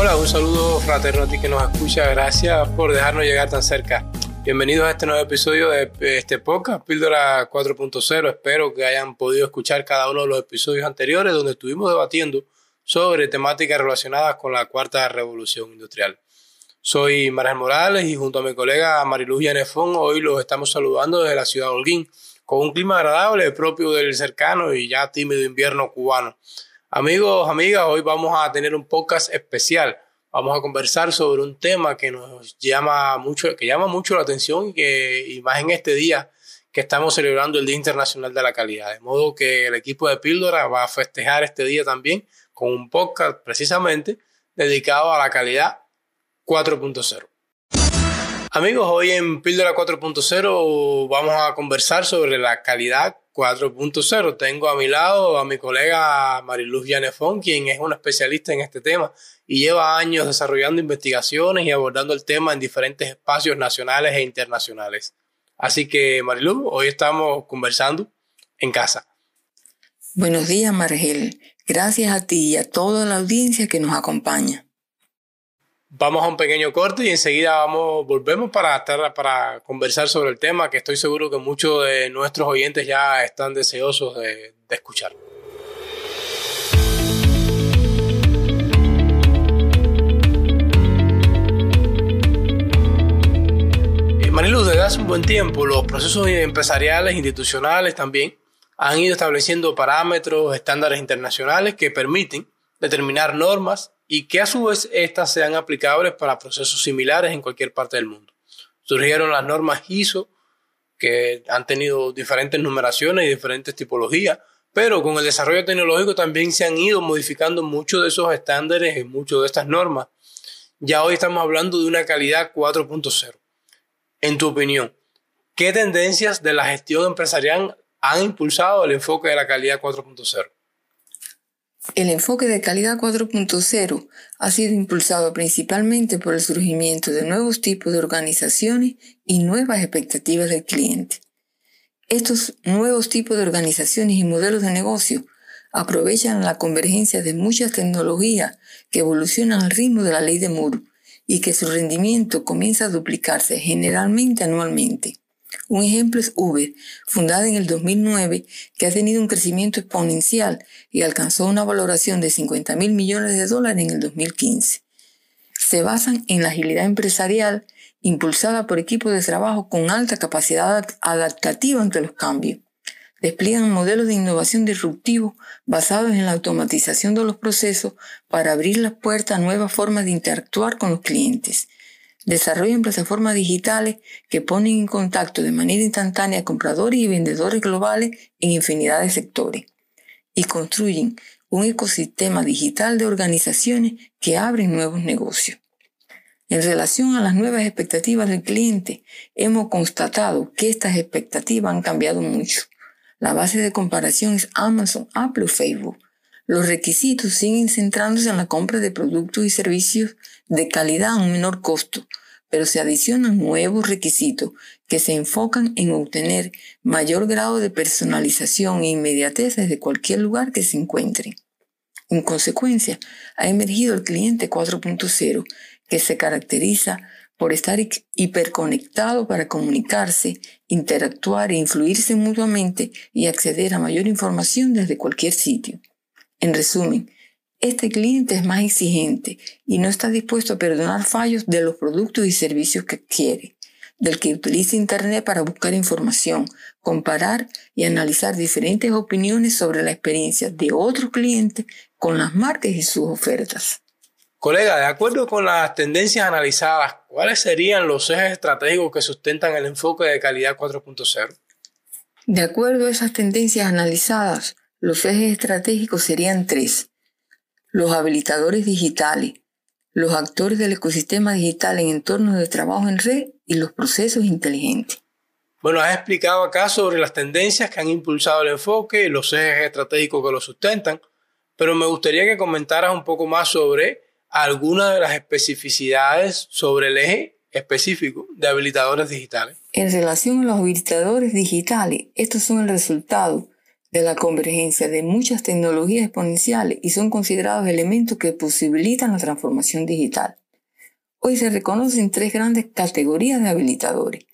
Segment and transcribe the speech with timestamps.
[0.00, 2.08] Hola, un saludo fraterno a ti que nos escucha.
[2.10, 4.08] Gracias por dejarnos llegar tan cerca.
[4.44, 8.28] Bienvenidos a este nuevo episodio de este podcast, Píldora 4.0.
[8.28, 12.44] Espero que hayan podido escuchar cada uno de los episodios anteriores donde estuvimos debatiendo
[12.84, 16.20] sobre temáticas relacionadas con la cuarta revolución industrial.
[16.80, 21.34] Soy María Morales y junto a mi colega Mariluz Yanefón hoy los estamos saludando desde
[21.34, 22.08] la ciudad de Holguín,
[22.44, 26.38] con un clima agradable propio del cercano y ya tímido invierno cubano.
[26.90, 29.98] Amigos, amigas, hoy vamos a tener un podcast especial.
[30.32, 34.70] Vamos a conversar sobre un tema que nos llama mucho, que llama mucho la atención
[34.70, 36.30] y que, y más en este día
[36.72, 38.94] que estamos celebrando el Día Internacional de la Calidad.
[38.94, 42.88] De modo que el equipo de Píldora va a festejar este día también con un
[42.88, 44.16] podcast precisamente
[44.54, 45.80] dedicado a la calidad
[46.46, 47.28] 4.0.
[48.58, 54.36] Amigos, hoy en Píldora 4.0 vamos a conversar sobre la calidad 4.0.
[54.36, 58.80] Tengo a mi lado a mi colega Mariluz Yanefón, quien es una especialista en este
[58.80, 59.12] tema
[59.46, 65.14] y lleva años desarrollando investigaciones y abordando el tema en diferentes espacios nacionales e internacionales.
[65.56, 68.10] Así que, Mariluz, hoy estamos conversando
[68.58, 69.06] en casa.
[70.14, 71.40] Buenos días, Margel.
[71.64, 74.67] Gracias a ti y a toda la audiencia que nos acompaña.
[75.90, 80.38] Vamos a un pequeño corte y enseguida vamos, volvemos para, estar, para conversar sobre el
[80.38, 85.16] tema que estoy seguro que muchos de nuestros oyentes ya están deseosos de, escuchar.
[94.30, 98.38] Marilu, desde hace un buen tiempo los procesos empresariales, institucionales también,
[98.76, 102.46] han ido estableciendo parámetros, estándares internacionales que permiten
[102.78, 107.74] determinar normas y que a su vez éstas sean aplicables para procesos similares en cualquier
[107.74, 108.32] parte del mundo.
[108.82, 110.30] Surgieron las normas ISO,
[110.98, 114.38] que han tenido diferentes numeraciones y diferentes tipologías,
[114.72, 119.04] pero con el desarrollo tecnológico también se han ido modificando muchos de esos estándares y
[119.04, 120.08] muchas de estas normas.
[120.80, 123.34] Ya hoy estamos hablando de una calidad 4.0.
[124.20, 124.96] En tu opinión,
[125.54, 130.50] ¿qué tendencias de la gestión empresarial han impulsado el enfoque de la calidad 4.0?
[131.94, 137.92] El enfoque de calidad 4.0 ha sido impulsado principalmente por el surgimiento de nuevos tipos
[137.92, 141.20] de organizaciones y nuevas expectativas del cliente.
[142.08, 145.24] Estos nuevos tipos de organizaciones y modelos de negocio
[145.72, 148.58] aprovechan la convergencia de muchas tecnologías
[148.90, 150.80] que evolucionan al ritmo de la ley de Moore
[151.26, 155.14] y que su rendimiento comienza a duplicarse generalmente anualmente.
[155.68, 156.72] Un ejemplo es Uber,
[157.06, 158.46] fundada en el 2009,
[158.78, 163.46] que ha tenido un crecimiento exponencial y alcanzó una valoración de 50 mil millones de
[163.46, 164.80] dólares en el 2015.
[165.52, 167.66] Se basan en la agilidad empresarial
[168.00, 172.60] impulsada por equipos de trabajo con alta capacidad adaptativa ante los cambios.
[173.20, 175.34] Despliegan modelos de innovación disruptivos
[175.66, 177.92] basados en la automatización de los procesos
[178.28, 181.68] para abrir las puertas a nuevas formas de interactuar con los clientes
[182.24, 183.96] desarrollan plataformas digitales
[184.28, 189.66] que ponen en contacto de manera instantánea compradores y vendedores globales en infinidad de sectores
[190.34, 191.16] y construyen
[191.48, 195.58] un ecosistema digital de organizaciones que abren nuevos negocios.
[196.50, 202.22] En relación a las nuevas expectativas del cliente, hemos constatado que estas expectativas han cambiado
[202.22, 202.62] mucho.
[203.18, 205.98] La base de comparación es Amazon, Apple o Facebook.
[206.48, 210.16] Los requisitos siguen centrándose en la compra de productos y servicios
[210.46, 212.06] de calidad a un menor costo,
[212.48, 214.52] pero se adicionan nuevos requisitos
[214.86, 216.50] que se enfocan en obtener
[216.82, 221.34] mayor grado de personalización e inmediatez desde cualquier lugar que se encuentren.
[222.08, 222.98] En consecuencia,
[223.36, 225.44] ha emergido el cliente 4.0,
[225.86, 226.96] que se caracteriza
[227.36, 227.78] por estar
[228.14, 235.78] hiperconectado para comunicarse, interactuar e influirse mutuamente y acceder a mayor información desde cualquier sitio.
[236.40, 237.10] En resumen,
[237.60, 242.24] este cliente es más exigente y no está dispuesto a perdonar fallos de los productos
[242.26, 243.56] y servicios que quiere,
[243.98, 246.46] del que utiliza Internet para buscar información,
[246.80, 251.66] comparar y analizar diferentes opiniones sobre la experiencia de otros clientes
[251.96, 253.82] con las marcas y sus ofertas.
[254.38, 259.66] Colega, de acuerdo con las tendencias analizadas, ¿cuáles serían los ejes estratégicos que sustentan el
[259.66, 261.36] enfoque de calidad 4.0?
[262.26, 266.90] De acuerdo a esas tendencias analizadas, los ejes estratégicos serían tres
[267.70, 269.34] los habilitadores digitales,
[269.92, 275.02] los actores del ecosistema digital en entornos de trabajo en red y los procesos inteligentes.
[275.60, 279.66] Bueno, has explicado acá sobre las tendencias que han impulsado el enfoque y los ejes
[279.66, 281.00] estratégicos que lo sustentan,
[281.56, 286.98] pero me gustaría que comentaras un poco más sobre algunas de las especificidades sobre el
[286.98, 289.58] eje específico de habilitadores digitales.
[289.72, 293.48] En relación a los habilitadores digitales, estos son el resultado
[293.90, 299.86] de la convergencia de muchas tecnologías exponenciales y son considerados elementos que posibilitan la transformación
[299.86, 300.36] digital.
[301.20, 304.24] Hoy se reconocen tres grandes categorías de habilitadores.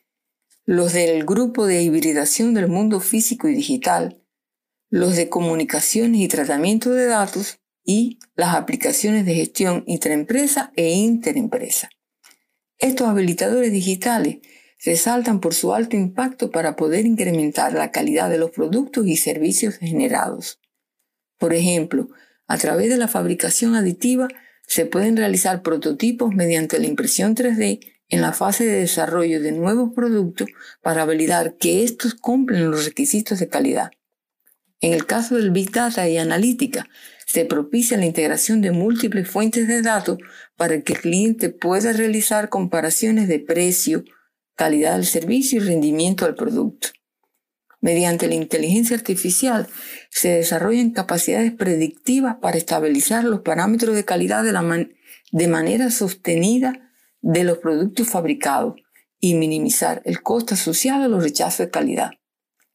[0.66, 4.22] Los del grupo de hibridación del mundo físico y digital,
[4.90, 11.90] los de comunicaciones y tratamiento de datos y las aplicaciones de gestión intraempresa e interempresa.
[12.78, 14.38] Estos habilitadores digitales
[14.84, 19.76] resaltan por su alto impacto para poder incrementar la calidad de los productos y servicios
[19.76, 20.60] generados.
[21.38, 22.08] Por ejemplo,
[22.46, 24.28] a través de la fabricación aditiva
[24.66, 29.92] se pueden realizar prototipos mediante la impresión 3D en la fase de desarrollo de nuevos
[29.94, 30.48] productos
[30.82, 33.90] para validar que estos cumplen los requisitos de calidad.
[34.80, 36.86] En el caso del Big Data y analítica,
[37.26, 40.18] se propicia la integración de múltiples fuentes de datos
[40.56, 44.04] para que el cliente pueda realizar comparaciones de precio,
[44.54, 46.88] calidad del servicio y rendimiento del producto.
[47.80, 49.68] Mediante la inteligencia artificial
[50.10, 54.96] se desarrollan capacidades predictivas para estabilizar los parámetros de calidad de,
[55.32, 58.76] de manera sostenida de los productos fabricados
[59.20, 62.12] y minimizar el costo asociado a los rechazos de calidad.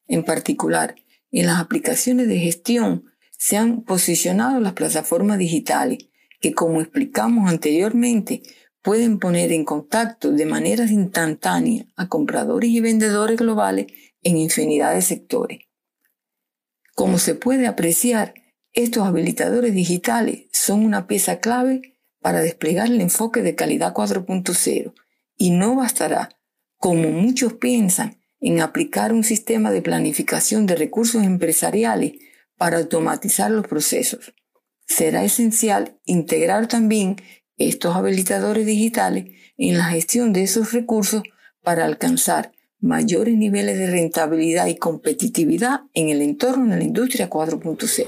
[0.08, 0.96] En particular,
[1.32, 3.06] en las aplicaciones de gestión
[3.38, 6.00] se han posicionado las plataformas digitales
[6.42, 8.42] que, como explicamos anteriormente,
[8.82, 13.88] pueden poner en contacto de manera instantánea a compradores y vendedores globales
[14.24, 15.60] en infinidad de sectores.
[16.96, 18.34] Como se puede apreciar,
[18.74, 24.94] estos habilitadores digitales son una pieza clave para desplegar el enfoque de calidad 4.0
[25.38, 26.30] y no bastará,
[26.78, 32.14] como muchos piensan, en aplicar un sistema de planificación de recursos empresariales
[32.58, 34.34] para automatizar los procesos.
[34.86, 37.18] Será esencial integrar también
[37.60, 39.26] estos habilitadores digitales
[39.58, 41.22] en la gestión de esos recursos
[41.62, 48.08] para alcanzar mayores niveles de rentabilidad y competitividad en el entorno de la industria 4.0.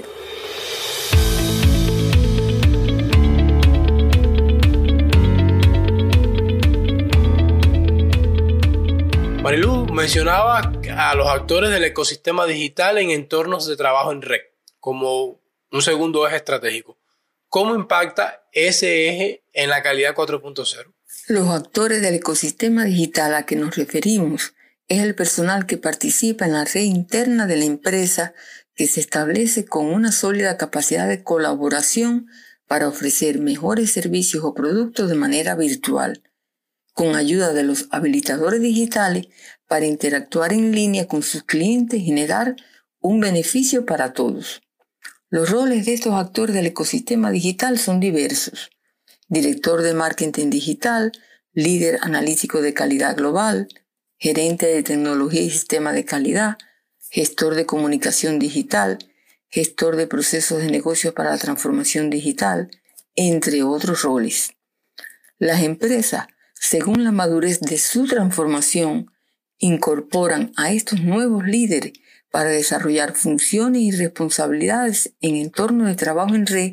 [9.42, 14.40] Marilu mencionaba a los actores del ecosistema digital en entornos de trabajo en red
[14.80, 15.40] como
[15.70, 17.01] un segundo eje estratégico.
[17.52, 20.94] ¿Cómo impacta ese eje en la calidad 4.0?
[21.28, 24.54] Los actores del ecosistema digital a que nos referimos
[24.88, 28.32] es el personal que participa en la red interna de la empresa
[28.74, 32.26] que se establece con una sólida capacidad de colaboración
[32.66, 36.22] para ofrecer mejores servicios o productos de manera virtual,
[36.94, 39.26] con ayuda de los habilitadores digitales
[39.66, 42.56] para interactuar en línea con sus clientes y generar
[42.98, 44.62] un beneficio para todos.
[45.32, 48.68] Los roles de estos actores del ecosistema digital son diversos.
[49.28, 51.10] Director de marketing digital,
[51.54, 53.66] líder analítico de calidad global,
[54.18, 56.58] gerente de tecnología y sistema de calidad,
[57.08, 58.98] gestor de comunicación digital,
[59.48, 62.70] gestor de procesos de negocio para la transformación digital,
[63.16, 64.50] entre otros roles.
[65.38, 69.10] Las empresas, según la madurez de su transformación,
[69.56, 71.94] incorporan a estos nuevos líderes
[72.32, 76.72] para desarrollar funciones y responsabilidades en entornos de trabajo en red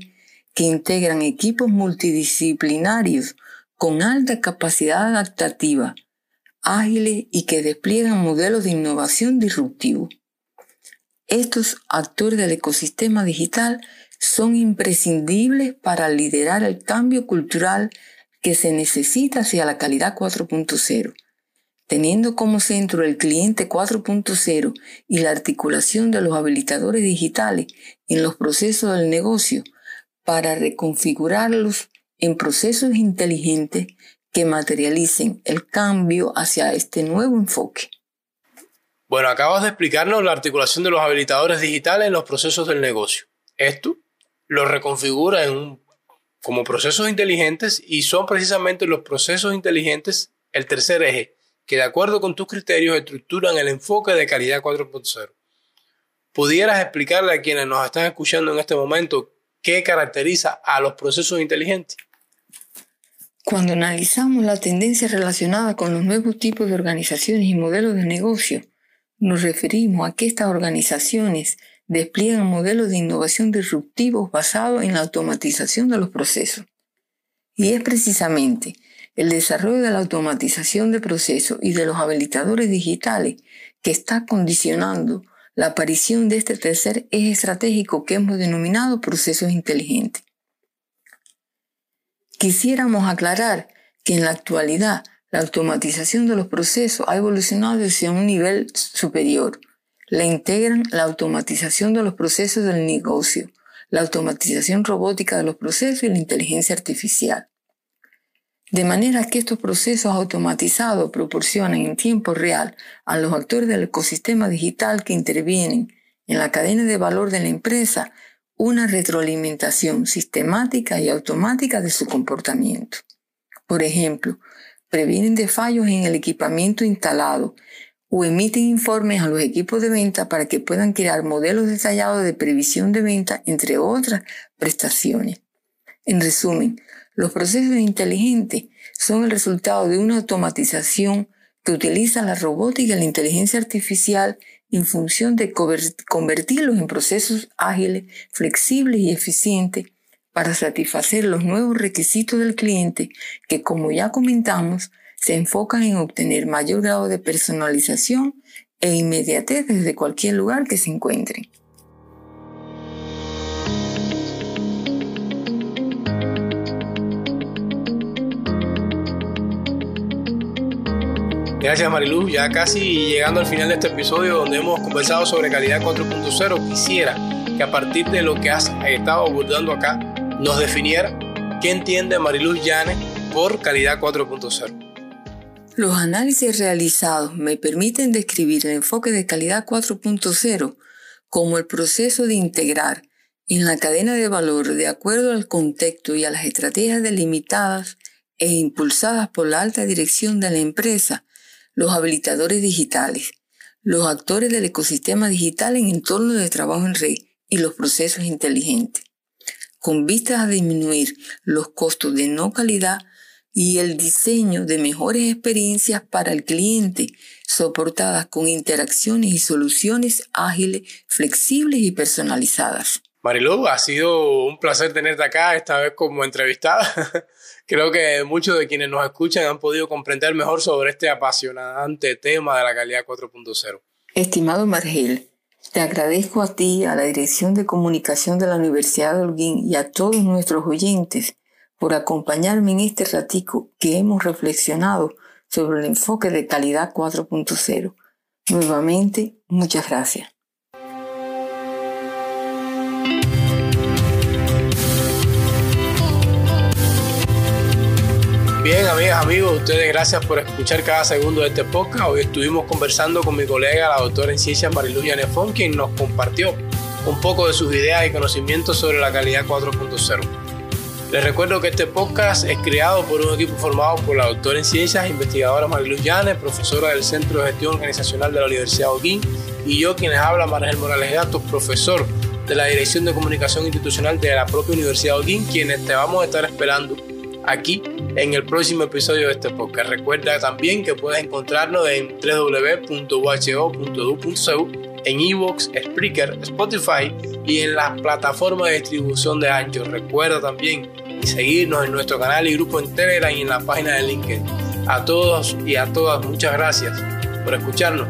[0.56, 3.36] que integran equipos multidisciplinarios
[3.76, 5.96] con alta capacidad adaptativa,
[6.62, 10.10] ágiles y que despliegan modelos de innovación disruptivos.
[11.28, 13.82] Estos actores del ecosistema digital
[14.18, 17.90] son imprescindibles para liderar el cambio cultural
[18.42, 21.14] que se necesita hacia la calidad 4.0
[21.90, 27.66] teniendo como centro el cliente 4.0 y la articulación de los habilitadores digitales
[28.08, 29.64] en los procesos del negocio
[30.24, 33.88] para reconfigurarlos en procesos inteligentes
[34.32, 37.90] que materialicen el cambio hacia este nuevo enfoque.
[39.08, 43.26] Bueno, acabas de explicarnos la articulación de los habilitadores digitales en los procesos del negocio.
[43.58, 43.98] Esto
[44.46, 45.82] lo reconfigura en
[46.44, 51.39] como procesos inteligentes y son precisamente los procesos inteligentes el tercer eje
[51.70, 55.30] que de acuerdo con tus criterios estructuran el enfoque de calidad 4.0.
[56.34, 61.40] ¿Pudieras explicarle a quienes nos están escuchando en este momento qué caracteriza a los procesos
[61.40, 61.96] inteligentes?
[63.46, 68.64] Cuando analizamos la tendencia relacionada con los nuevos tipos de organizaciones y modelos de negocio,
[69.20, 75.88] nos referimos a que estas organizaciones despliegan modelos de innovación disruptivos basados en la automatización
[75.90, 76.66] de los procesos.
[77.54, 78.74] Y es precisamente
[79.16, 83.38] el desarrollo de la automatización de procesos y de los habilitadores digitales
[83.82, 85.24] que está condicionando
[85.56, 90.24] la aparición de este tercer eje estratégico que hemos denominado procesos inteligentes.
[92.38, 93.68] Quisiéramos aclarar
[94.06, 99.60] que en la actualidad la automatización de los procesos ha evolucionado hacia un nivel superior.
[100.12, 103.52] le integran la automatización de los procesos del negocio,
[103.90, 107.50] la automatización robótica de los procesos y la inteligencia artificial.
[108.72, 114.48] De manera que estos procesos automatizados proporcionan en tiempo real a los actores del ecosistema
[114.48, 115.94] digital que intervienen
[116.28, 118.14] en la cadena de valor de la empresa
[118.56, 123.00] una retroalimentación sistemática y automática de su comportamiento.
[123.66, 124.38] Por ejemplo,
[124.90, 127.56] previenen de fallos en el equipamiento instalado
[128.10, 132.34] o emiten informes a los equipos de venta para que puedan crear modelos detallados de
[132.34, 134.24] previsión de venta, entre otras
[134.58, 135.42] prestaciones.
[136.06, 136.82] En resumen,
[137.20, 141.28] los procesos inteligentes son el resultado de una automatización
[141.66, 144.38] que utiliza la robótica y la inteligencia artificial
[144.72, 149.88] en función de convertirlos en procesos ágiles, flexibles y eficientes
[150.32, 153.10] para satisfacer los nuevos requisitos del cliente
[153.50, 158.42] que, como ya comentamos, se enfocan en obtener mayor grado de personalización
[158.80, 161.50] e inmediatez desde cualquier lugar que se encuentren.
[171.62, 175.82] Gracias Mariluz, ya casi llegando al final de este episodio donde hemos conversado sobre calidad
[175.82, 177.18] 4.0, quisiera
[177.58, 179.98] que a partir de lo que has estado abordando acá,
[180.40, 181.20] nos definiera
[181.62, 182.98] qué entiende Mariluz Llanes
[183.34, 185.74] por calidad 4.0.
[185.76, 190.78] Los análisis realizados me permiten describir el enfoque de calidad 4.0
[191.28, 193.02] como el proceso de integrar
[193.50, 197.98] en la cadena de valor de acuerdo al contexto y a las estrategias delimitadas
[198.38, 201.26] e impulsadas por la alta dirección de la empresa,
[201.76, 203.32] los habilitadores digitales,
[203.82, 207.16] los actores del ecosistema digital en entorno de trabajo en red
[207.48, 209.04] y los procesos inteligentes,
[209.80, 213.00] con vistas a disminuir los costos de no calidad
[213.54, 217.08] y el diseño de mejores experiencias para el cliente,
[217.48, 223.02] soportadas con interacciones y soluciones ágiles, flexibles y personalizadas.
[223.22, 226.82] Marilu, ha sido un placer tenerte acá, esta vez como entrevistada.
[227.66, 232.58] Creo que muchos de quienes nos escuchan han podido comprender mejor sobre este apasionante tema
[232.58, 233.82] de la calidad 4.0.
[234.16, 235.30] Estimado Margel,
[235.74, 239.76] te agradezco a ti, a la Dirección de Comunicación de la Universidad de Holguín y
[239.76, 241.36] a todos nuestros oyentes
[241.78, 245.16] por acompañarme en este ratico que hemos reflexionado
[245.50, 247.96] sobre el enfoque de calidad 4.0.
[248.50, 250.30] Nuevamente, muchas gracias.
[258.72, 262.04] Bien, amigas, amigos, ustedes gracias por escuchar cada segundo de este podcast.
[262.04, 266.54] Hoy estuvimos conversando con mi colega, la doctora en ciencias Marilu Yanefón, quien nos compartió
[267.08, 270.20] un poco de sus ideas y conocimientos sobre la calidad 4.0.
[271.12, 274.66] Les recuerdo que este podcast es creado por un equipo formado por la doctora en
[274.66, 279.22] ciencias, investigadora Mariluz Llanes, profesora del Centro de Gestión Organizacional de la Universidad de Oquín,
[279.66, 282.06] y yo, quienes habla, Margel Morales Gatos, profesor
[282.46, 286.22] de la Dirección de Comunicación Institucional de la propia Universidad de Oquín, quienes te vamos
[286.22, 287.09] a estar esperando
[287.46, 287.82] aquí
[288.16, 289.90] en el próximo episodio de este podcast.
[289.90, 293.70] Recuerda también que puedes encontrarnos en www.uho.edu.cu
[295.06, 297.14] en Evox, Spreaker, Spotify
[297.46, 299.84] y en las plataformas de distribución de Ancho.
[299.84, 300.90] Recuerda también
[301.24, 304.46] seguirnos en nuestro canal y grupo en Telegram y en la página de LinkedIn.
[304.88, 307.00] A todos y a todas, muchas gracias
[307.44, 308.08] por escucharnos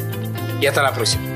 [0.62, 1.29] y hasta la próxima.